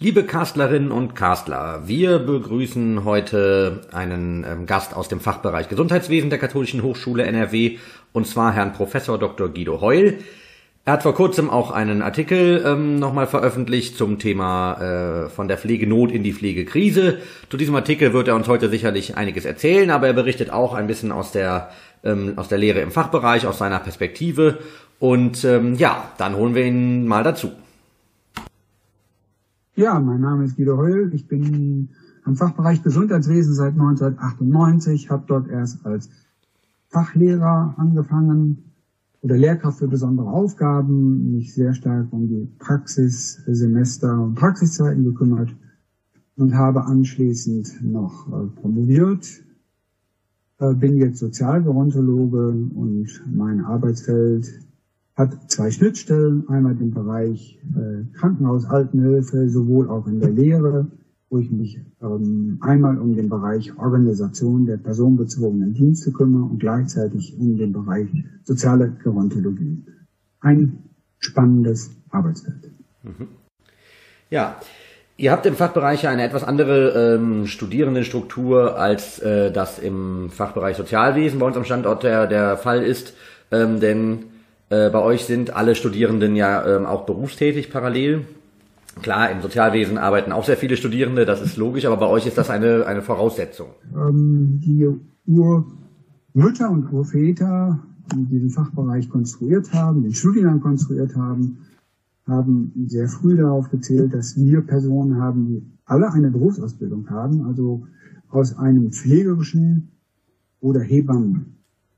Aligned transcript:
Liebe 0.00 0.22
Castlerinnen 0.22 0.92
und 0.92 1.16
Castler, 1.16 1.82
wir 1.86 2.20
begrüßen 2.20 3.02
heute 3.02 3.80
einen 3.90 4.46
ähm, 4.48 4.64
Gast 4.64 4.94
aus 4.94 5.08
dem 5.08 5.18
Fachbereich 5.18 5.68
Gesundheitswesen 5.68 6.30
der 6.30 6.38
Katholischen 6.38 6.84
Hochschule 6.84 7.24
NRW 7.24 7.78
und 8.12 8.24
zwar 8.24 8.52
Herrn 8.52 8.74
Professor 8.74 9.18
Dr. 9.18 9.48
Guido 9.48 9.80
Heul. 9.80 10.18
Er 10.84 10.92
hat 10.92 11.02
vor 11.02 11.16
kurzem 11.16 11.50
auch 11.50 11.72
einen 11.72 12.00
Artikel 12.02 12.62
ähm, 12.64 13.00
nochmal 13.00 13.26
veröffentlicht 13.26 13.98
zum 13.98 14.20
Thema 14.20 15.24
äh, 15.24 15.30
von 15.30 15.48
der 15.48 15.58
Pflegenot 15.58 16.12
in 16.12 16.22
die 16.22 16.32
Pflegekrise. 16.32 17.18
Zu 17.50 17.56
diesem 17.56 17.74
Artikel 17.74 18.12
wird 18.12 18.28
er 18.28 18.36
uns 18.36 18.46
heute 18.46 18.68
sicherlich 18.68 19.16
einiges 19.16 19.44
erzählen, 19.44 19.90
aber 19.90 20.06
er 20.06 20.12
berichtet 20.12 20.50
auch 20.50 20.74
ein 20.74 20.86
bisschen 20.86 21.10
aus 21.10 21.32
der 21.32 21.70
ähm, 22.04 22.34
aus 22.36 22.46
der 22.46 22.58
Lehre 22.58 22.78
im 22.82 22.92
Fachbereich, 22.92 23.48
aus 23.48 23.58
seiner 23.58 23.80
Perspektive. 23.80 24.58
Und 25.00 25.44
ähm, 25.44 25.74
ja, 25.74 26.12
dann 26.18 26.36
holen 26.36 26.54
wir 26.54 26.64
ihn 26.64 27.04
mal 27.08 27.24
dazu. 27.24 27.50
Ja, 29.78 30.00
mein 30.00 30.20
Name 30.20 30.44
ist 30.44 30.56
Guido 30.56 30.76
Heul. 30.76 31.14
Ich 31.14 31.28
bin 31.28 31.90
am 32.24 32.34
Fachbereich 32.34 32.82
Gesundheitswesen 32.82 33.54
seit 33.54 33.74
1998, 33.74 35.08
habe 35.08 35.22
dort 35.28 35.46
erst 35.46 35.86
als 35.86 36.10
Fachlehrer 36.88 37.74
angefangen 37.76 38.72
oder 39.20 39.36
Lehrkraft 39.36 39.78
für 39.78 39.86
besondere 39.86 40.26
Aufgaben, 40.26 41.30
mich 41.30 41.54
sehr 41.54 41.74
stark 41.74 42.12
um 42.12 42.26
die 42.26 42.48
Praxissemester 42.58 44.20
und 44.20 44.34
Praxiszeiten 44.34 45.04
gekümmert 45.04 45.54
und 46.34 46.56
habe 46.56 46.84
anschließend 46.84 47.80
noch 47.84 48.26
äh, 48.32 48.48
promoviert, 48.60 49.28
äh, 50.58 50.74
bin 50.74 50.96
jetzt 50.96 51.20
Sozialgerontologe 51.20 52.48
und 52.48 53.06
mein 53.32 53.64
Arbeitsfeld 53.64 54.58
hat 55.18 55.50
zwei 55.50 55.70
Schnittstellen, 55.72 56.48
einmal 56.48 56.76
den 56.76 56.92
Bereich 56.92 57.58
äh, 57.74 58.04
Krankenhaus, 58.16 58.64
Altenhilfe, 58.66 59.48
sowohl 59.50 59.90
auch 59.90 60.06
in 60.06 60.20
der 60.20 60.30
Lehre, 60.30 60.86
wo 61.28 61.38
ich 61.38 61.50
mich 61.50 61.80
ähm, 62.00 62.58
einmal 62.60 62.98
um 62.98 63.16
den 63.16 63.28
Bereich 63.28 63.76
Organisation 63.76 64.64
der 64.64 64.76
personenbezogenen 64.76 65.74
Dienste 65.74 66.12
kümmere 66.12 66.44
und 66.44 66.60
gleichzeitig 66.60 67.36
um 67.36 67.58
den 67.58 67.72
Bereich 67.72 68.08
soziale 68.44 68.92
Gerontologie. 69.02 69.84
Ein 70.40 70.84
spannendes 71.18 71.90
Arbeitsfeld. 72.10 72.70
Mhm. 73.02 73.26
Ja, 74.30 74.56
Ihr 75.20 75.32
habt 75.32 75.46
im 75.46 75.56
Fachbereich 75.56 76.06
eine 76.06 76.22
etwas 76.22 76.44
andere 76.44 77.16
ähm, 77.16 77.48
Studierendenstruktur, 77.48 78.78
als 78.78 79.18
äh, 79.18 79.50
das 79.50 79.80
im 79.80 80.30
Fachbereich 80.30 80.76
Sozialwesen 80.76 81.40
bei 81.40 81.46
uns 81.46 81.56
am 81.56 81.64
Standort 81.64 82.04
der, 82.04 82.28
der 82.28 82.56
Fall 82.56 82.84
ist. 82.84 83.14
Ähm, 83.50 83.80
denn 83.80 84.20
äh, 84.70 84.90
bei 84.90 85.00
euch 85.00 85.24
sind 85.24 85.54
alle 85.54 85.74
Studierenden 85.74 86.36
ja 86.36 86.76
ähm, 86.76 86.86
auch 86.86 87.06
berufstätig 87.06 87.70
parallel. 87.70 88.26
Klar, 89.02 89.30
im 89.30 89.40
Sozialwesen 89.40 89.96
arbeiten 89.96 90.32
auch 90.32 90.44
sehr 90.44 90.56
viele 90.56 90.76
Studierende, 90.76 91.24
das 91.24 91.40
ist 91.40 91.56
logisch, 91.56 91.86
aber 91.86 91.96
bei 91.96 92.06
euch 92.06 92.26
ist 92.26 92.36
das 92.36 92.50
eine, 92.50 92.84
eine 92.86 93.02
Voraussetzung. 93.02 93.68
Ähm, 93.94 94.60
die 94.64 94.88
Urmütter 95.26 96.70
und 96.70 96.92
Urväter, 96.92 97.78
die 98.14 98.24
diesen 98.26 98.50
Fachbereich 98.50 99.08
konstruiert 99.08 99.72
haben, 99.72 100.02
den 100.02 100.14
Studiengang 100.14 100.60
konstruiert 100.60 101.14
haben, 101.14 101.58
haben 102.26 102.72
sehr 102.88 103.08
früh 103.08 103.36
darauf 103.36 103.70
gezählt, 103.70 104.12
dass 104.12 104.36
wir 104.36 104.60
Personen 104.60 105.20
haben, 105.20 105.46
die 105.46 105.62
alle 105.86 106.12
eine 106.12 106.30
Berufsausbildung 106.30 107.08
haben, 107.08 107.46
also 107.46 107.86
aus 108.30 108.58
einem 108.58 108.90
pflegerischen 108.90 109.92
oder 110.60 110.80
Hebammen 110.80 111.56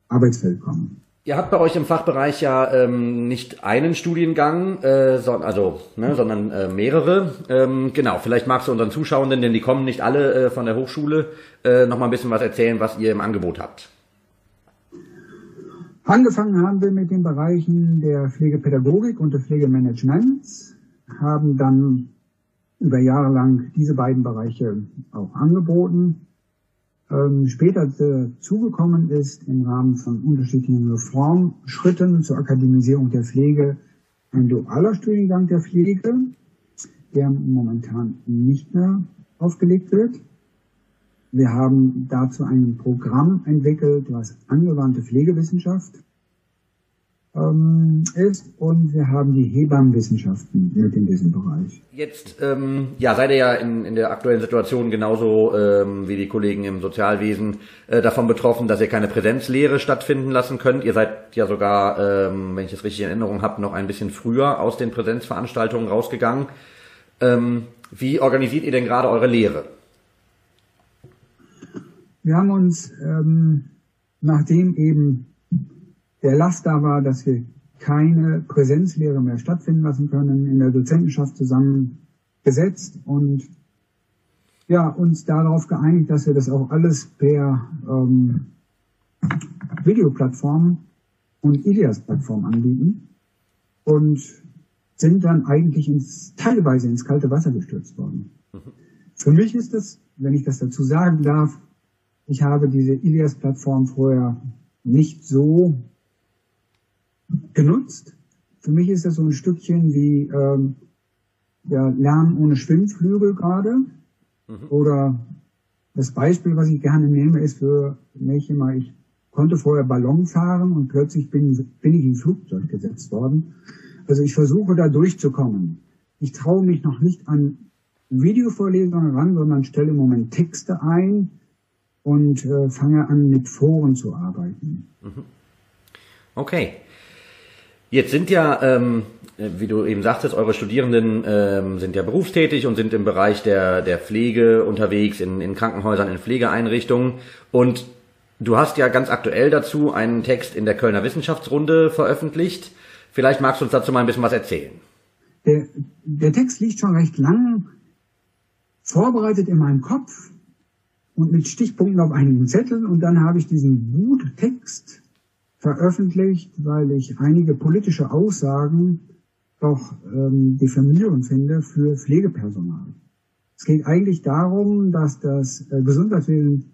Arbeitsfeld 0.09 0.61
kommen. 0.61 1.01
Ihr 1.23 1.37
habt 1.37 1.51
bei 1.51 1.61
euch 1.61 1.77
im 1.77 1.85
Fachbereich 1.85 2.41
ja 2.41 2.73
ähm, 2.73 3.29
nicht 3.29 3.63
einen 3.63 3.95
Studiengang, 3.95 4.83
äh, 4.83 5.19
so, 5.19 5.33
also, 5.33 5.81
ne, 5.97 6.15
sondern 6.15 6.51
äh, 6.51 6.69
mehrere. 6.69 7.35
Ähm, 7.51 7.93
genau, 7.93 8.19
vielleicht 8.19 8.47
magst 8.47 8.69
du 8.69 8.73
unseren 8.73 8.91
Zuschauenden, 8.91 9.43
denn 9.43 9.53
die 9.53 9.61
kommen 9.61 9.85
nicht 9.85 10.01
alle 10.01 10.47
äh, 10.47 10.51
von 10.51 10.65
der 10.65 10.77
Hochschule, 10.77 11.27
äh, 11.63 11.85
noch 11.85 11.99
mal 11.99 12.07
ein 12.07 12.11
bisschen 12.11 12.31
was 12.31 12.41
erzählen, 12.41 12.81
was 12.81 12.99
ihr 12.99 13.13
im 13.13 13.21
Angebot 13.21 13.61
habt. 13.61 13.91
Angefangen 16.05 16.67
haben 16.67 16.81
wir 16.81 16.91
mit 16.91 17.11
den 17.11 17.23
Bereichen 17.23 18.01
der 18.01 18.31
Pflegepädagogik 18.31 19.21
und 19.21 19.35
des 19.35 19.45
Pflegemanagements, 19.45 20.75
haben 21.21 21.59
dann 21.59 22.09
über 22.79 22.99
Jahre 22.99 23.31
lang 23.31 23.73
diese 23.77 23.95
beiden 23.95 24.23
Bereiche 24.23 24.79
auch 25.13 25.35
angeboten 25.35 26.27
ähm, 27.11 27.47
später 27.49 27.87
dazugekommen 27.87 29.11
ist 29.11 29.47
im 29.49 29.63
Rahmen 29.63 29.97
von 29.97 30.23
unterschiedlichen 30.23 30.91
Reformschritten 30.91 32.23
zur 32.23 32.39
Akademisierung 32.39 33.11
der 33.11 33.25
Pflege 33.25 33.77
ein 34.33 34.49
dualer 34.49 34.95
Studiengang 34.95 35.49
der 35.49 35.61
Pflege, 35.61 36.15
der 37.15 37.31
momentan 37.31 38.19
nicht 38.27 38.73
mehr 38.75 39.03
aufgelegt 39.39 39.91
wird. 39.91 40.21
Wir 41.33 41.53
haben 41.53 42.07
dazu 42.09 42.45
ein 42.45 42.77
Programm 42.77 43.43
entwickelt, 43.45 44.07
was 44.11 44.37
angewandte 44.49 45.03
Pflegewissenschaft 45.03 46.03
ähm, 47.35 48.03
ist 48.17 48.47
und 48.59 48.93
wir 48.93 49.07
haben 49.09 49.35
die 49.35 49.45
Hebammenwissenschaften 49.45 50.73
mit 50.75 50.95
in 50.97 51.07
diesem 51.07 51.31
Bereich. 51.31 51.81
Jetzt 51.93 52.37
ähm, 52.43 52.89
ja, 52.99 53.15
seid 53.15 53.31
ihr 53.31 53.37
ja 53.37 53.55
in, 53.55 53.85
in 53.85 53.95
der 53.95 54.11
aktuellen 54.11 54.41
Situation 54.41 54.91
genauso 54.91 55.57
ähm, 55.57 56.09
wie 56.09 56.17
die 56.17 56.27
Kollegen 56.27 56.65
im 56.65 56.81
Sozialwesen 56.81 57.59
äh, 57.87 58.03
davon 58.03 58.27
betroffen, 58.27 58.67
dass 58.67 58.81
ihr 58.81 58.89
keine 58.89 59.07
Präsenzlehre 59.07 59.79
stattfinden 59.79 60.33
lassen 60.33 60.59
könnt. 60.59 60.83
Ihr 60.83 60.93
seid 60.93 61.37
ja 61.37 61.47
sogar, 61.47 61.99
ähm, 62.01 62.57
wenn 62.57 62.65
ich 62.65 62.73
das 62.73 62.83
richtig 62.83 63.03
in 63.03 63.09
Erinnerung 63.09 63.43
habe, 63.43 63.63
noch 63.63 63.75
ein 63.75 63.87
bisschen 63.87 64.11
früher 64.11 64.59
aus 64.59 64.77
den 64.77 64.91
Präsenzveranstaltungen 64.91 65.89
rausgegangen. 65.89 66.47
Ähm, 67.21 67.65
wie 67.93 68.19
organisiert 68.19 68.65
ihr 68.65 68.73
denn 68.73 68.87
gerade 68.87 69.09
eure 69.09 69.29
Lehre? 69.29 69.65
Wir 72.25 72.37
haben 72.37 72.51
uns, 72.51 72.93
ähm, 73.03 73.67
nachdem 74.21 74.77
eben 74.77 75.30
der 76.23 76.37
Last 76.37 76.67
da 76.67 76.83
war, 76.83 77.03
dass 77.03 77.25
wir 77.27 77.45
keine 77.79 78.41
Präsenzlehre 78.41 79.21
mehr 79.21 79.39
stattfinden 79.39 79.83
lassen 79.83 80.11
können, 80.11 80.47
in 80.47 80.59
der 80.59 80.71
Dozentenschaft 80.71 81.37
zusammengesetzt 81.37 82.99
und 83.05 83.49
ja, 84.69 84.89
uns 84.89 85.25
darauf 85.25 85.67
geeinigt, 85.67 86.11
dass 86.11 86.27
wir 86.27 86.35
das 86.35 86.49
auch 86.49 86.71
alles 86.71 87.07
per 87.07 87.67
ähm, 87.89 88.47
Videoplattform 89.83 90.79
und 91.41 91.67
Ilias-Plattform 91.67 92.45
anbieten 92.45 93.09
und 93.85 94.21
sind 94.97 95.25
dann 95.25 95.47
eigentlich 95.47 95.89
ins, 95.89 96.35
teilweise 96.37 96.89
ins 96.89 97.05
kalte 97.05 97.31
Wasser 97.31 97.51
gestürzt 97.51 97.97
worden. 97.97 98.31
Für 99.15 99.33
mich 99.33 99.55
ist 99.55 99.75
es, 99.75 100.01
wenn 100.17 100.35
ich 100.35 100.45
das 100.45 100.59
dazu 100.59 100.83
sagen 100.85 101.23
darf, 101.23 101.59
ich 102.27 102.43
habe 102.43 102.69
diese 102.69 102.93
Ilias-Plattform 102.93 103.87
vorher 103.87 104.41
nicht 104.85 105.25
so 105.25 105.83
genutzt. 107.55 108.15
Für 108.61 108.71
mich 108.71 108.89
ist 108.89 109.05
das 109.05 109.15
so 109.15 109.23
ein 109.23 109.33
Stückchen 109.33 109.95
wie 109.95 110.29
ähm, 110.29 110.77
ja, 111.69 111.89
Lernen 111.89 112.37
ohne 112.39 112.57
Schwimmflügel 112.57 113.35
gerade. 113.35 113.77
Mhm. 114.49 114.67
Oder 114.69 115.19
das 115.95 116.13
Beispiel, 116.13 116.57
was 116.57 116.69
ich 116.69 116.81
gerne 116.81 117.09
nehme, 117.09 117.41
ist 117.41 117.59
für 117.59 117.99
mich 118.15 118.51
immer, 118.51 118.75
ich 118.75 118.93
konnte 119.31 119.57
vorher 119.57 119.85
Ballon 119.85 120.27
fahren 120.27 120.73
und 120.73 120.89
plötzlich 120.89 121.31
bin, 121.31 121.75
bin 121.81 121.95
ich 121.95 122.05
in 122.05 122.15
Flugzeug 122.15 122.69
gesetzt 122.69 123.11
worden. 123.13 123.55
Also 124.07 124.23
ich 124.23 124.35
versuche 124.35 124.75
da 124.75 124.89
durchzukommen. 124.89 125.81
Ich 126.19 126.33
traue 126.33 126.65
mich 126.65 126.83
noch 126.83 127.01
nicht 127.01 127.29
an 127.29 127.71
Videovorlesungen 128.11 129.15
ran, 129.15 129.35
sondern 129.35 129.65
stelle 129.65 129.91
im 129.91 129.97
Moment 129.97 130.33
Texte 130.33 130.83
ein 130.83 131.31
und 132.03 132.45
äh, 132.45 132.69
fange 132.71 133.09
an, 133.09 133.29
mit 133.29 133.49
Foren 133.49 133.95
zu 133.95 134.15
arbeiten. 134.15 134.89
Mhm. 135.01 135.25
Okay. 136.35 136.75
Jetzt 137.91 138.13
sind 138.13 138.31
ja, 138.31 138.63
ähm, 138.63 139.03
wie 139.37 139.67
du 139.67 139.85
eben 139.85 140.05
sagtest, 140.05 140.33
eure 140.35 140.55
Studierenden 140.55 141.25
ähm, 141.27 141.81
sind 141.81 141.97
ja 141.97 142.03
berufstätig 142.03 142.69
und 142.69 142.77
sind 142.77 142.95
im 142.95 143.05
Bereich 143.05 143.43
der, 143.43 143.83
der 143.83 143.99
Pflege 143.99 144.65
unterwegs, 144.65 145.21
in, 145.21 145.41
in 145.41 145.57
Krankenhäusern, 145.57 146.09
in 146.09 146.19
Pflegeeinrichtungen. 146.19 147.15
Und 147.51 147.85
du 148.39 148.57
hast 148.57 148.79
ja 148.79 148.87
ganz 148.87 149.11
aktuell 149.11 149.51
dazu 149.51 149.93
einen 149.93 150.23
Text 150.23 150.55
in 150.55 150.67
der 150.67 150.77
Kölner 150.77 151.03
Wissenschaftsrunde 151.03 151.91
veröffentlicht. 151.91 152.71
Vielleicht 153.11 153.41
magst 153.41 153.61
du 153.61 153.65
uns 153.65 153.73
dazu 153.73 153.91
mal 153.91 154.01
ein 154.01 154.07
bisschen 154.07 154.23
was 154.23 154.33
erzählen. 154.33 154.73
Der, 155.45 155.67
der 156.05 156.33
Text 156.33 156.61
liegt 156.61 156.79
schon 156.79 156.95
recht 156.95 157.19
lang 157.19 157.67
vorbereitet 158.83 159.49
in 159.49 159.59
meinem 159.59 159.81
Kopf 159.81 160.31
und 161.17 161.33
mit 161.33 161.49
Stichpunkten 161.49 161.99
auf 161.99 162.13
einigen 162.13 162.47
Zetteln. 162.47 162.87
Und 162.87 163.01
dann 163.01 163.25
habe 163.25 163.39
ich 163.39 163.49
diesen 163.49 163.93
Wuttext 163.93 165.00
veröffentlicht, 165.61 166.53
weil 166.65 166.91
ich 166.91 167.21
einige 167.21 167.55
politische 167.55 168.11
Aussagen 168.11 169.01
doch 169.61 169.95
ähm, 170.07 170.57
diffamierend 170.57 171.27
finde 171.27 171.61
für 171.61 171.97
Pflegepersonal. 171.97 172.95
Es 173.57 173.67
geht 173.67 173.87
eigentlich 173.87 174.23
darum, 174.23 174.91
dass 174.91 175.21
das 175.21 175.71
äh, 175.71 175.83
Gesundheitswesen 175.83 176.73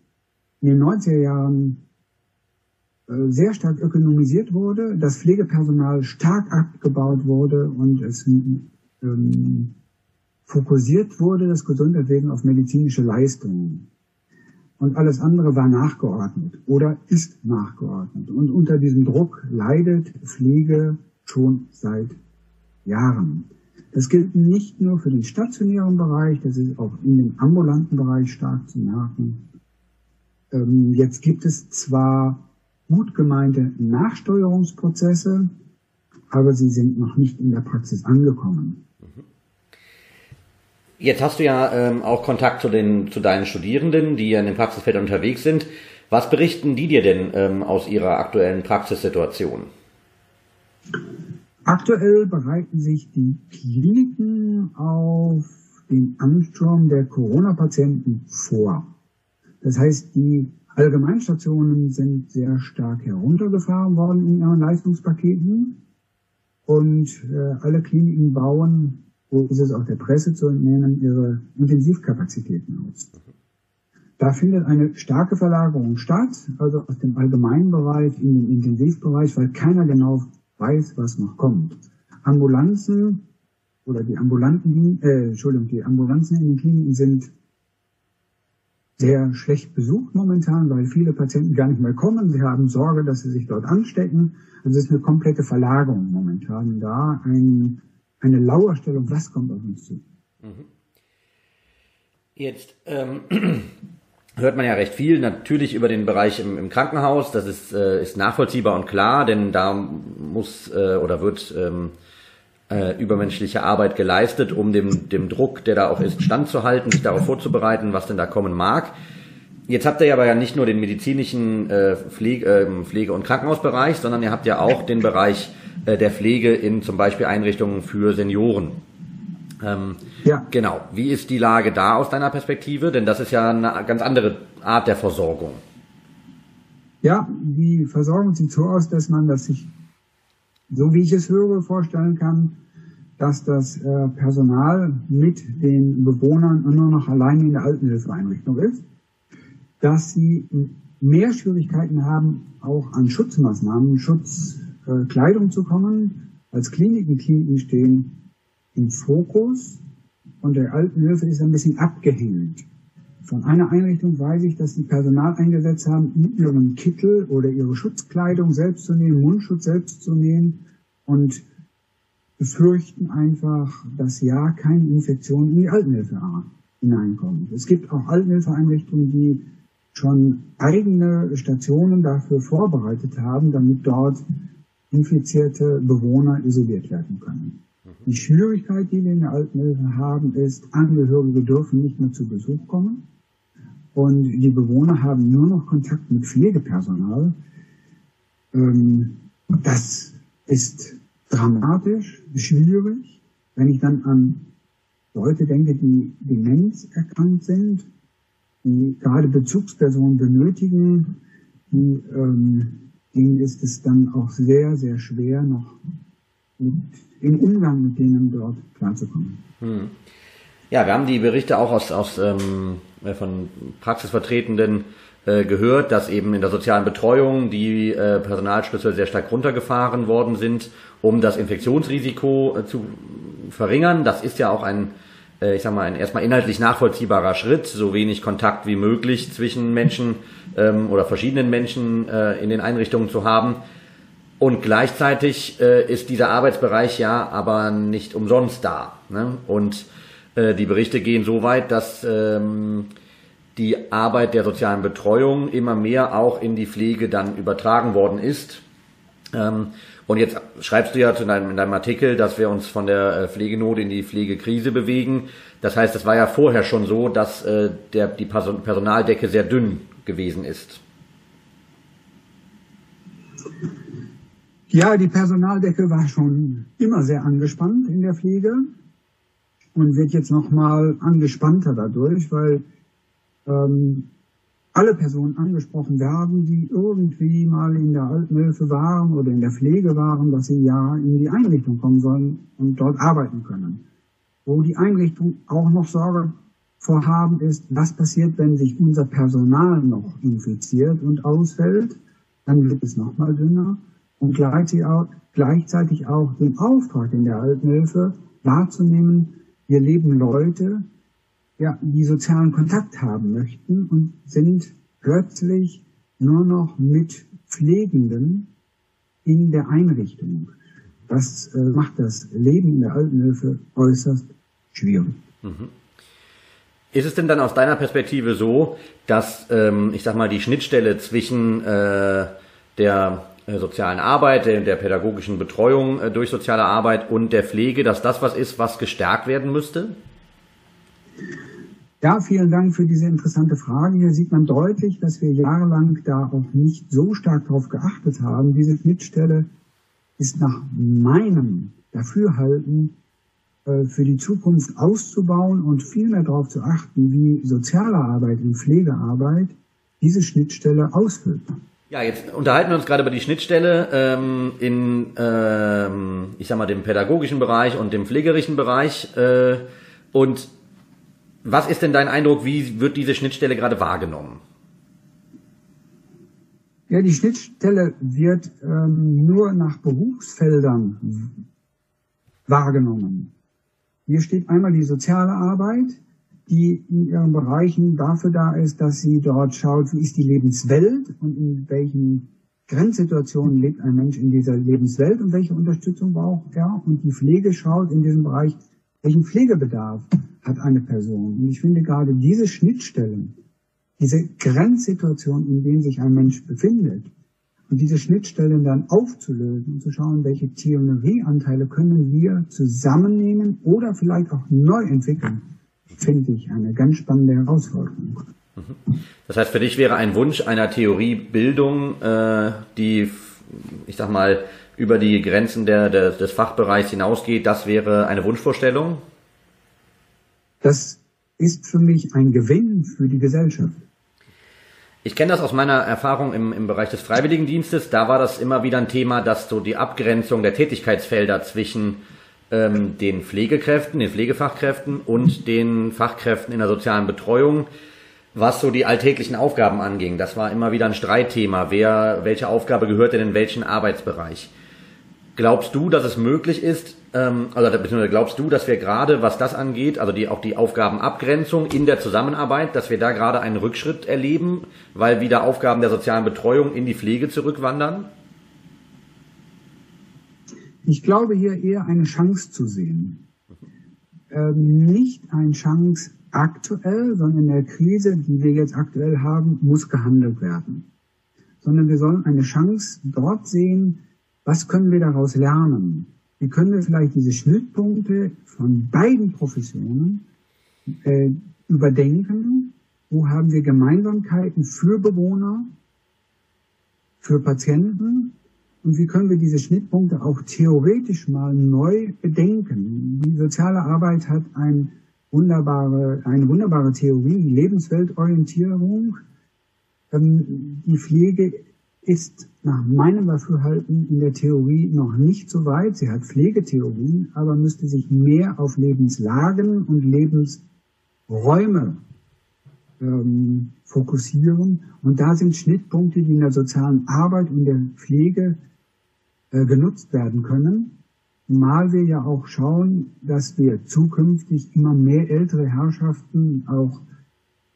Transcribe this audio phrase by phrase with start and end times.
[0.61, 1.89] in den 90er Jahren
[3.09, 8.25] äh, sehr stark ökonomisiert wurde, das Pflegepersonal stark abgebaut wurde und es
[9.03, 9.75] ähm,
[10.45, 13.89] fokussiert wurde das Gesundheitswesen auf medizinische Leistungen.
[14.79, 18.31] Und alles andere war nachgeordnet oder ist nachgeordnet.
[18.31, 22.15] Und unter diesem Druck leidet Pflege schon seit
[22.85, 23.45] Jahren.
[23.93, 28.31] Das gilt nicht nur für den stationären Bereich, das ist auch in dem ambulanten Bereich
[28.33, 29.49] stark zu merken.
[30.53, 32.39] Ähm, jetzt gibt es zwar
[32.89, 35.49] gut gemeinte Nachsteuerungsprozesse,
[36.31, 38.85] aber sie sind noch nicht in der Praxis angekommen.
[40.99, 44.47] Jetzt hast du ja ähm, auch Kontakt zu, den, zu deinen Studierenden, die ja in
[44.47, 45.67] den Praxisfeldern unterwegs sind.
[46.09, 49.63] Was berichten die dir denn ähm, aus ihrer aktuellen Praxissituation?
[51.65, 55.45] Aktuell bereiten sich die Kliniken auf
[55.91, 58.87] den Ansturm der Corona-Patienten vor.
[59.63, 65.83] Das heißt, die Allgemeinstationen sind sehr stark heruntergefahren worden in ihren Leistungspaketen
[66.67, 72.87] und äh, alle Kliniken bauen, so ist es auch der Presse zu entnehmen, ihre Intensivkapazitäten
[72.89, 73.11] aus.
[74.19, 79.49] Da findet eine starke Verlagerung statt, also aus dem allgemeinen Bereich in den Intensivbereich, weil
[79.49, 80.25] keiner genau
[80.59, 81.77] weiß, was noch kommt.
[82.23, 83.27] Ambulanzen
[83.85, 87.31] oder die ambulanten, äh, Entschuldigung, die Ambulanzen in den Kliniken sind
[88.99, 92.31] sehr schlecht besucht momentan, weil viele Patienten gar nicht mehr kommen.
[92.31, 94.37] Sie haben Sorge, dass sie sich dort anstecken.
[94.65, 97.83] Also es ist eine komplette Verlagerung momentan da, ein,
[98.27, 99.95] eine Lauerstellung, was kommt auf uns zu.
[100.43, 100.67] Mhm.
[102.35, 103.21] Jetzt ähm,
[104.37, 107.33] hört man ja recht viel, natürlich über den Bereich im, im Krankenhaus.
[107.33, 111.93] Das ist, äh, ist nachvollziehbar und klar, denn da muss äh, oder wird ähm,
[112.71, 117.25] äh, übermenschliche Arbeit geleistet, um dem, dem Druck, der da auch ist, standzuhalten, sich darauf
[117.25, 118.93] vorzubereiten, was denn da kommen mag.
[119.69, 123.97] Jetzt habt ihr aber ja nicht nur den medizinischen äh, Pflege, äh, Pflege- und Krankenhausbereich,
[123.97, 125.51] sondern ihr habt ja auch den Bereich
[125.85, 128.71] äh, der Pflege in zum Beispiel Einrichtungen für Senioren.
[129.63, 130.47] Ähm, ja.
[130.51, 130.81] Genau.
[130.93, 132.93] Wie ist die Lage da aus deiner Perspektive?
[132.93, 135.53] Denn das ist ja eine ganz andere Art der Versorgung.
[137.03, 139.67] Ja, die Versorgung sieht so aus, dass man das sich
[140.71, 142.57] so wie ich es höre, vorstellen kann,
[143.19, 148.83] dass das äh, Personal mit den Bewohnern nur noch alleine in der Altenhilfeeinrichtung ist,
[149.81, 150.49] dass sie
[151.01, 156.41] mehr Schwierigkeiten haben, auch an Schutzmaßnahmen, Schutzkleidung äh, zu kommen.
[156.51, 158.33] Als Kliniken, Kliniken stehen
[158.75, 159.81] im Fokus
[160.41, 162.65] und der Altenhilfe ist ein bisschen abgehängt.
[163.23, 168.53] Von einer Einrichtung weiß ich, dass sie Personal eingesetzt haben, ihren Kittel oder ihre Schutzkleidung
[168.53, 170.67] selbst zu nehmen, Mundschutz selbst zu nehmen
[171.05, 171.43] und
[172.39, 176.21] befürchten einfach, dass ja keine Infektionen in die Altenhilfe
[176.81, 177.49] hineinkommen.
[177.53, 179.43] Es gibt auch Altenhilfeeinrichtungen, die
[179.93, 184.23] schon eigene Stationen dafür vorbereitet haben, damit dort
[184.91, 187.61] infizierte Bewohner isoliert werden können.
[188.07, 192.67] Die Schwierigkeit, die wir in der Altenhilfe haben, ist, Angehörige dürfen nicht mehr zu Besuch
[192.69, 193.03] kommen.
[193.95, 197.33] Und die Bewohner haben nur noch Kontakt mit Pflegepersonal.
[198.55, 199.17] Ähm,
[199.49, 200.13] das
[200.47, 200.95] ist
[201.31, 203.21] dramatisch, schwierig.
[203.55, 204.41] Wenn ich dann an
[205.15, 207.87] Leute denke, die Demenz erkrankt sind,
[208.65, 211.17] die gerade Bezugspersonen benötigen,
[211.73, 212.86] die, ähm,
[213.17, 215.75] denen ist es dann auch sehr, sehr schwer, noch
[216.59, 216.75] mit,
[217.21, 219.39] im Umgang mit denen dort klarzukommen.
[219.61, 219.91] Hm.
[220.71, 223.49] Ja, wir haben die Berichte auch aus, aus ähm, äh, von
[223.81, 224.85] Praxisvertretenden
[225.27, 230.37] äh, gehört, dass eben in der sozialen Betreuung die äh, Personalschlüssel sehr stark runtergefahren worden
[230.37, 230.71] sind,
[231.03, 232.85] um das Infektionsrisiko äh, zu
[233.51, 234.05] verringern.
[234.05, 234.91] Das ist ja auch ein,
[235.41, 240.17] ich sag mal, ein erstmal inhaltlich nachvollziehbarer Schritt, so wenig Kontakt wie möglich zwischen Menschen
[240.57, 243.57] ähm, oder verschiedenen Menschen äh, in den Einrichtungen zu haben.
[244.39, 248.99] Und gleichzeitig äh, ist dieser Arbeitsbereich ja aber nicht umsonst da.
[249.09, 249.39] Ne?
[249.47, 249.87] Und
[250.35, 252.87] äh, die Berichte gehen so weit, dass ähm,
[253.57, 258.61] die Arbeit der sozialen Betreuung immer mehr auch in die Pflege dann übertragen worden ist.
[259.35, 259.69] Ähm,
[260.07, 263.23] und jetzt schreibst du ja in deinem, in deinem Artikel, dass wir uns von der
[263.23, 265.29] äh, Pflegenot in die Pflegekrise bewegen.
[265.61, 269.81] Das heißt, es war ja vorher schon so, dass äh, der, die Personaldecke sehr dünn
[270.05, 270.81] gewesen ist.
[274.69, 278.55] Ja, die Personaldecke war schon immer sehr angespannt in der Pflege
[279.75, 282.63] und wird jetzt nochmal angespannter dadurch, weil
[283.47, 284.11] ähm,
[284.77, 289.97] alle Personen angesprochen werden, die irgendwie mal in der Altenhilfe waren oder in der Pflege
[289.97, 293.87] waren, dass sie ja in die Einrichtung kommen sollen und dort arbeiten können.
[294.45, 296.31] Wo die Einrichtung auch noch Sorge
[296.79, 301.99] vorhaben ist, was passiert, wenn sich unser Personal noch infiziert und ausfällt,
[302.45, 303.79] dann wird es nochmal dünner
[304.19, 309.29] und gleichzeitig auch, gleichzeitig auch den Auftrag in der Altenhilfe wahrzunehmen,
[309.69, 310.83] hier leben Leute,
[311.59, 315.85] ja, die sozialen Kontakt haben möchten und sind plötzlich
[316.19, 318.49] nur noch mit Pflegenden
[319.25, 320.51] in der Einrichtung.
[321.09, 324.27] Das äh, macht das Leben in der Altenhilfe äußerst
[324.73, 325.15] schwierig.
[325.43, 325.69] Mhm.
[326.93, 330.99] Ist es denn dann aus deiner Perspektive so, dass, ähm, ich sag mal, die Schnittstelle
[330.99, 332.27] zwischen äh,
[332.79, 337.85] der äh, sozialen Arbeit, der, der pädagogischen Betreuung äh, durch soziale Arbeit und der Pflege,
[337.85, 339.91] dass das was ist, was gestärkt werden müsste?
[342.03, 343.97] Ja, vielen Dank für diese interessante Frage.
[343.97, 348.55] Hier sieht man deutlich, dass wir jahrelang da auch nicht so stark darauf geachtet haben.
[348.55, 349.47] Diese Schnittstelle
[350.19, 352.97] ist nach meinem Dafürhalten
[353.65, 358.55] äh, für die Zukunft auszubauen und viel mehr darauf zu achten, wie soziale Arbeit und
[358.55, 359.49] Pflegearbeit
[360.03, 361.41] diese Schnittstelle ausfüllt.
[361.89, 366.67] Ja, jetzt unterhalten wir uns gerade über die Schnittstelle ähm, in, ähm, ich sag mal,
[366.67, 369.17] dem pädagogischen Bereich und dem pflegerischen Bereich.
[369.17, 369.59] Äh,
[370.13, 370.49] und
[371.47, 374.41] was ist denn dein Eindruck, wie wird diese Schnittstelle gerade wahrgenommen?
[376.89, 381.49] Ja, die Schnittstelle wird ähm, nur nach Berufsfeldern
[382.47, 383.33] wahrgenommen.
[384.07, 386.01] Hier steht einmal die soziale Arbeit,
[386.49, 391.15] die in ihren Bereichen dafür da ist, dass sie dort schaut, wie ist die Lebenswelt
[391.21, 392.29] und in welchen
[392.69, 396.83] Grenzsituationen lebt ein Mensch in dieser Lebenswelt und welche Unterstützung braucht er.
[396.85, 398.57] Und die Pflege schaut in diesem Bereich,
[399.07, 400.03] welchen Pflegebedarf
[400.43, 401.39] hat eine Person.
[401.39, 403.35] Und ich finde gerade diese Schnittstellen,
[404.01, 407.05] diese Grenzsituation, in denen sich ein Mensch befindet,
[407.69, 414.31] und diese Schnittstellen dann aufzulösen und zu schauen, welche Theorieanteile können wir zusammennehmen oder vielleicht
[414.31, 415.43] auch neu entwickeln,
[415.97, 418.23] finde ich eine ganz spannende Herausforderung.
[419.27, 423.11] Das heißt, für dich wäre ein Wunsch einer Theoriebildung, äh, die,
[423.87, 424.45] ich sag mal,
[424.77, 428.99] über die Grenzen der, der, des Fachbereichs hinausgeht, das wäre eine Wunschvorstellung?
[430.61, 430.99] Das
[431.39, 433.73] ist für mich ein Gewinn für die Gesellschaft.
[435.05, 437.91] Ich kenne das aus meiner Erfahrung im, im Bereich des Freiwilligendienstes.
[437.91, 441.99] Da war das immer wieder ein Thema, dass so die Abgrenzung der Tätigkeitsfelder zwischen
[442.51, 447.69] ähm, den Pflegekräften, den Pflegefachkräften und den Fachkräften in der sozialen Betreuung,
[448.37, 450.19] was so die alltäglichen Aufgaben anging.
[450.19, 451.71] Das war immer wieder ein Streitthema.
[451.71, 454.51] Wer, welche Aufgabe gehört denn in welchen Arbeitsbereich?
[455.37, 459.39] Glaubst du, dass es möglich ist, ähm, also beziehungsweise glaubst du, dass wir gerade, was
[459.39, 463.57] das angeht, also die, auch die Aufgabenabgrenzung in der Zusammenarbeit, dass wir da gerade einen
[463.57, 468.05] Rückschritt erleben, weil wieder Aufgaben der sozialen Betreuung in die Pflege zurückwandern?
[470.85, 473.26] Ich glaube hier eher eine Chance zu sehen.
[474.37, 479.89] Ähm, nicht eine Chance aktuell, sondern in der Krise, die wir jetzt aktuell haben, muss
[479.89, 480.93] gehandelt werden.
[481.61, 484.01] Sondern wir sollen eine Chance dort sehen,
[484.45, 486.07] was können wir daraus lernen?
[486.39, 490.27] Wie können wir vielleicht diese Schnittpunkte von beiden Professionen
[491.05, 491.31] äh,
[491.69, 492.75] überdenken?
[493.09, 495.65] Wo haben wir Gemeinsamkeiten für Bewohner,
[497.21, 498.33] für Patienten?
[498.87, 503.21] Und wie können wir diese Schnittpunkte auch theoretisch mal neu bedenken?
[503.21, 504.93] Die soziale Arbeit hat ein
[505.33, 509.17] wunderbare, eine wunderbare Theorie, die Lebensweltorientierung.
[510.13, 511.53] Ähm, die Pflege
[512.03, 515.97] ist nach meinem Dafürhalten in der Theorie noch nicht so weit.
[515.97, 521.97] Sie hat Pflegetheorien, aber müsste sich mehr auf Lebenslagen und Lebensräume
[523.01, 524.85] ähm, fokussieren.
[525.03, 528.57] Und da sind Schnittpunkte, die in der sozialen Arbeit und der Pflege
[529.65, 530.99] genutzt werden können.
[531.49, 537.01] Mal wir ja auch schauen, dass wir zukünftig immer mehr ältere Herrschaften auch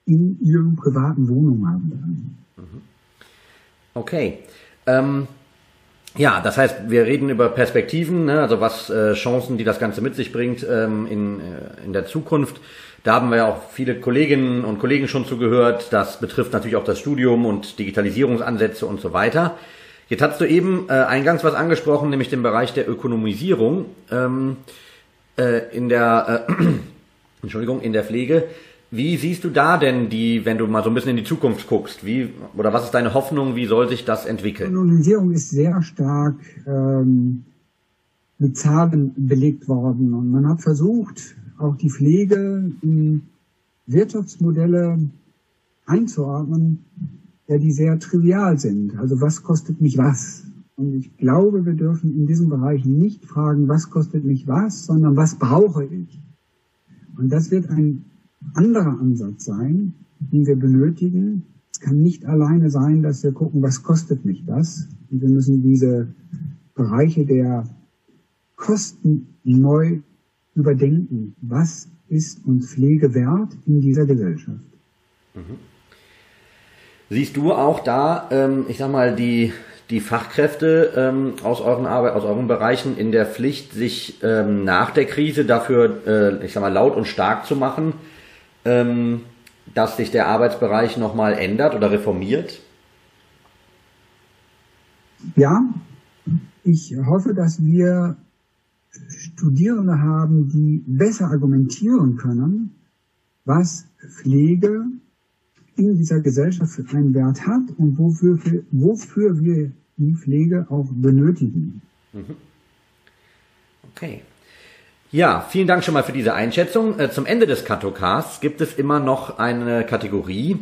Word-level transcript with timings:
in 0.07 0.41
ihren 0.41 0.75
privaten 0.75 1.29
Wohnungen 1.29 1.69
haben 1.69 1.91
werden. 1.91 2.39
Mhm. 2.57 2.81
Okay. 3.95 4.39
Ähm, 4.87 5.29
ja, 6.17 6.41
das 6.41 6.59
heißt, 6.59 6.91
wir 6.91 7.07
reden 7.07 7.31
über 7.31 7.49
Perspektiven, 7.51 8.25
ne? 8.25 8.41
also 8.41 8.61
was 8.61 8.91
äh, 8.91 9.13
Chancen, 9.15 9.59
die 9.59 9.65
das 9.65 9.79
Ganze 9.79 10.01
mit 10.01 10.17
sich 10.17 10.33
bringt 10.33 10.67
ähm, 10.69 11.07
in, 11.07 11.41
äh, 11.41 11.85
in 11.85 11.93
der 11.93 12.07
Zukunft. 12.07 12.61
Da 13.05 13.15
haben 13.15 13.31
wir 13.31 13.37
ja 13.37 13.49
auch 13.49 13.71
viele 13.71 14.01
Kolleginnen 14.01 14.65
und 14.65 14.81
Kollegen 14.81 15.07
schon 15.07 15.25
zugehört. 15.25 15.93
Das 15.93 16.19
betrifft 16.19 16.53
natürlich 16.53 16.77
auch 16.77 16.85
das 16.85 16.99
Studium 16.99 17.47
und 17.47 17.79
Digitalisierungsansätze 17.79 18.87
und 18.87 19.01
so 19.01 19.13
weiter. 19.13 19.57
Jetzt 20.11 20.23
hast 20.23 20.40
du 20.40 20.45
eben 20.45 20.87
äh, 20.88 20.93
eingangs 20.93 21.45
was 21.45 21.55
angesprochen, 21.55 22.11
nämlich 22.11 22.29
den 22.29 22.43
Bereich 22.43 22.75
der 22.75 22.90
Ökonomisierung 22.90 23.85
ähm, 24.11 24.57
äh, 25.38 25.75
in 25.75 25.88
der 25.88 26.47
äh, 26.49 26.52
Entschuldigung 27.43 27.81
in 27.81 27.93
der 27.93 28.02
Pflege. 28.02 28.49
Wie 28.90 29.17
siehst 29.17 29.45
du 29.45 29.50
da 29.50 29.76
denn 29.79 30.09
die, 30.09 30.45
wenn 30.45 30.59
du 30.59 30.67
mal 30.67 30.83
so 30.83 30.90
ein 30.90 30.95
bisschen 30.95 31.12
in 31.12 31.19
die 31.19 31.25
Zukunft 31.25 31.69
guckst, 31.69 32.05
wie 32.05 32.31
oder 32.57 32.73
was 32.73 32.87
ist 32.87 32.90
deine 32.90 33.14
Hoffnung, 33.14 33.55
wie 33.55 33.67
soll 33.67 33.88
sich 33.88 34.05
das 34.05 34.26
entwickeln? 34.26 34.71
Die 34.71 34.75
Kolonisierung 34.75 35.31
ist 35.31 35.50
sehr 35.50 35.81
stark 35.81 36.35
ähm, 36.67 37.45
mit 38.38 38.59
Zahlen 38.59 39.14
belegt 39.17 39.69
worden 39.69 40.12
und 40.12 40.29
man 40.33 40.49
hat 40.49 40.61
versucht, 40.61 41.37
auch 41.57 41.76
die 41.76 41.88
Pflege 41.88 42.73
in 42.83 43.29
Wirtschaftsmodelle 43.87 44.99
einzuordnen, 45.87 46.85
ja, 47.50 47.59
die 47.59 47.73
sehr 47.73 47.99
trivial 47.99 48.59
sind. 48.59 48.97
Also 48.97 49.21
was 49.21 49.42
kostet 49.42 49.80
mich 49.80 49.99
was? 49.99 50.45
Und 50.76 50.95
ich 50.95 51.16
glaube, 51.16 51.66
wir 51.66 51.75
dürfen 51.75 52.14
in 52.14 52.26
diesem 52.26 52.49
Bereich 52.49 52.85
nicht 52.85 53.25
fragen, 53.26 53.66
was 53.66 53.90
kostet 53.90 54.25
mich 54.25 54.47
was, 54.47 54.87
sondern 54.87 55.16
was 55.16 55.35
brauche 55.35 55.85
ich? 55.85 56.23
Und 57.16 57.28
das 57.30 57.50
wird 57.50 57.69
ein 57.69 58.04
anderer 58.54 59.00
Ansatz 59.00 59.47
sein, 59.47 59.95
den 60.21 60.47
wir 60.47 60.54
benötigen. 60.54 61.42
Es 61.73 61.80
kann 61.80 62.00
nicht 62.00 62.25
alleine 62.25 62.71
sein, 62.71 63.02
dass 63.02 63.25
wir 63.25 63.33
gucken, 63.33 63.62
was 63.62 63.83
kostet 63.83 64.25
mich 64.25 64.45
das. 64.47 64.87
Und 65.11 65.21
wir 65.21 65.28
müssen 65.28 65.61
diese 65.61 66.14
Bereiche 66.76 67.26
der 67.26 67.64
Kosten 68.54 69.26
neu 69.42 70.02
überdenken, 70.54 71.35
was 71.40 71.88
ist 72.09 72.47
uns 72.47 72.73
Pflege 72.73 73.12
wert 73.12 73.59
in 73.66 73.80
dieser 73.80 74.07
Gesellschaft. 74.07 74.64
Mhm. 75.35 75.70
Siehst 77.12 77.37
du 77.37 77.52
auch 77.52 77.81
da, 77.81 78.29
ähm, 78.31 78.67
ich 78.69 78.79
sag 78.79 78.93
mal, 78.93 79.17
die, 79.17 79.52
die 79.90 79.99
Fachkräfte 79.99 80.93
ähm, 80.97 81.35
aus 81.43 81.61
euren 81.61 81.85
Arbeit, 81.85 82.12
aus 82.12 82.23
euren 82.23 82.47
Bereichen 82.47 82.97
in 82.97 83.11
der 83.11 83.26
Pflicht, 83.26 83.73
sich 83.73 84.23
ähm, 84.23 84.62
nach 84.62 84.93
der 84.93 85.07
Krise 85.07 85.45
dafür, 85.45 86.07
äh, 86.07 86.47
ich 86.47 86.52
sag 86.52 86.61
mal, 86.61 86.73
laut 86.73 86.95
und 86.97 87.09
stark 87.09 87.47
zu 87.47 87.57
machen, 87.57 87.95
ähm, 88.64 89.23
dass 89.75 89.97
sich 89.97 90.12
der 90.12 90.29
Arbeitsbereich 90.29 90.99
nochmal 90.99 91.33
ändert 91.33 91.75
oder 91.75 91.90
reformiert? 91.90 92.61
Ja, 95.35 95.64
ich 96.62 96.95
hoffe, 97.07 97.35
dass 97.35 97.61
wir 97.61 98.17
Studierende 99.09 99.99
haben, 99.99 100.49
die 100.49 100.85
besser 100.87 101.26
argumentieren 101.26 102.17
können, 102.17 102.76
was 103.45 103.88
Pflege 103.99 104.85
in 105.87 105.99
dieser 105.99 106.21
Gesellschaft 106.21 106.73
für 106.73 106.97
einen 106.97 107.15
Wert 107.15 107.47
hat 107.47 107.63
und 107.79 107.99
wofür, 107.99 108.39
wofür 108.71 109.41
wir 109.41 109.71
die 109.97 110.15
Pflege 110.15 110.67
auch 110.71 110.87
benötigen. 110.91 111.83
Mhm. 112.13 112.37
Okay. 113.95 114.23
Ja, 115.13 115.45
vielen 115.49 115.67
Dank 115.67 115.83
schon 115.83 115.95
mal 115.95 116.05
für 116.05 116.13
diese 116.13 116.35
Einschätzung. 116.35 116.99
Äh, 116.99 117.11
zum 117.11 117.27
Ende 117.27 117.47
des 117.47 117.65
Katocasts 117.65 118.41
gibt 118.41 118.61
es 118.61 118.75
immer 118.75 119.01
noch 119.01 119.39
eine 119.39 119.85
Kategorie, 119.85 120.59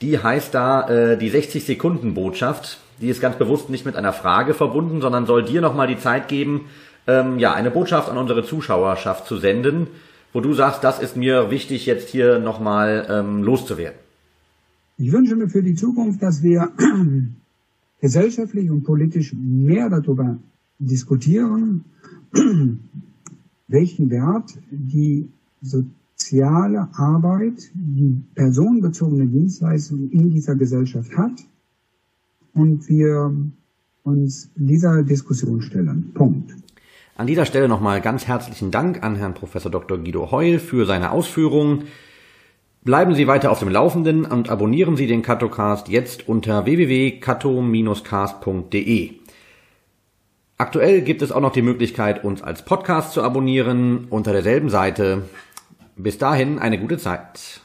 die 0.00 0.18
heißt 0.18 0.54
da 0.54 0.88
äh, 0.88 1.18
die 1.18 1.28
60 1.28 1.64
Sekunden 1.64 2.14
Botschaft. 2.14 2.78
Die 3.00 3.08
ist 3.08 3.20
ganz 3.20 3.36
bewusst 3.36 3.68
nicht 3.68 3.84
mit 3.84 3.96
einer 3.96 4.12
Frage 4.12 4.54
verbunden, 4.54 5.00
sondern 5.00 5.26
soll 5.26 5.44
dir 5.44 5.60
nochmal 5.60 5.86
die 5.86 5.98
Zeit 5.98 6.28
geben, 6.28 6.66
ähm, 7.06 7.38
ja, 7.38 7.52
eine 7.52 7.70
Botschaft 7.70 8.08
an 8.08 8.16
unsere 8.16 8.44
Zuschauerschaft 8.44 9.26
zu 9.26 9.36
senden, 9.36 9.86
wo 10.32 10.40
du 10.40 10.54
sagst, 10.54 10.82
das 10.82 10.98
ist 10.98 11.16
mir 11.16 11.50
wichtig, 11.50 11.86
jetzt 11.86 12.08
hier 12.08 12.38
nochmal 12.38 13.06
ähm, 13.10 13.42
loszuwerden. 13.42 13.98
Ich 15.00 15.12
wünsche 15.12 15.34
mir 15.34 15.48
für 15.48 15.62
die 15.62 15.74
Zukunft, 15.74 16.22
dass 16.22 16.42
wir 16.42 16.72
gesellschaftlich 18.02 18.68
und 18.68 18.82
politisch 18.82 19.32
mehr 19.34 19.88
darüber 19.88 20.36
diskutieren, 20.78 21.86
welchen 23.68 24.10
Wert 24.10 24.58
die 24.70 25.26
soziale 25.62 26.88
Arbeit, 26.92 27.70
die 27.72 28.20
personenbezogene 28.34 29.26
Dienstleistung 29.26 30.10
in 30.10 30.30
dieser 30.30 30.54
Gesellschaft 30.54 31.16
hat 31.16 31.46
und 32.52 32.86
wir 32.90 33.34
uns 34.02 34.50
dieser 34.54 35.02
Diskussion 35.02 35.62
stellen. 35.62 36.10
Punkt. 36.12 36.54
An 37.16 37.26
dieser 37.26 37.46
Stelle 37.46 37.68
nochmal 37.68 38.02
ganz 38.02 38.26
herzlichen 38.26 38.70
Dank 38.70 39.02
an 39.02 39.16
Herrn 39.16 39.32
Professor 39.32 39.70
Dr. 39.70 39.96
Guido 39.96 40.30
Heul 40.30 40.58
für 40.58 40.84
seine 40.84 41.10
Ausführungen. 41.10 41.84
Bleiben 42.82 43.14
Sie 43.14 43.26
weiter 43.26 43.50
auf 43.50 43.58
dem 43.58 43.68
Laufenden 43.68 44.24
und 44.24 44.48
abonnieren 44.48 44.96
Sie 44.96 45.06
den 45.06 45.20
Katocast 45.20 45.88
jetzt 45.88 46.26
unter 46.28 46.64
www.kato-cast.de. 46.64 49.10
Aktuell 50.56 51.02
gibt 51.02 51.20
es 51.20 51.30
auch 51.30 51.42
noch 51.42 51.52
die 51.52 51.60
Möglichkeit, 51.60 52.24
uns 52.24 52.42
als 52.42 52.64
Podcast 52.64 53.12
zu 53.12 53.22
abonnieren 53.22 54.06
unter 54.08 54.32
derselben 54.32 54.70
Seite. 54.70 55.28
Bis 55.96 56.16
dahin 56.16 56.58
eine 56.58 56.78
gute 56.78 56.96
Zeit. 56.96 57.60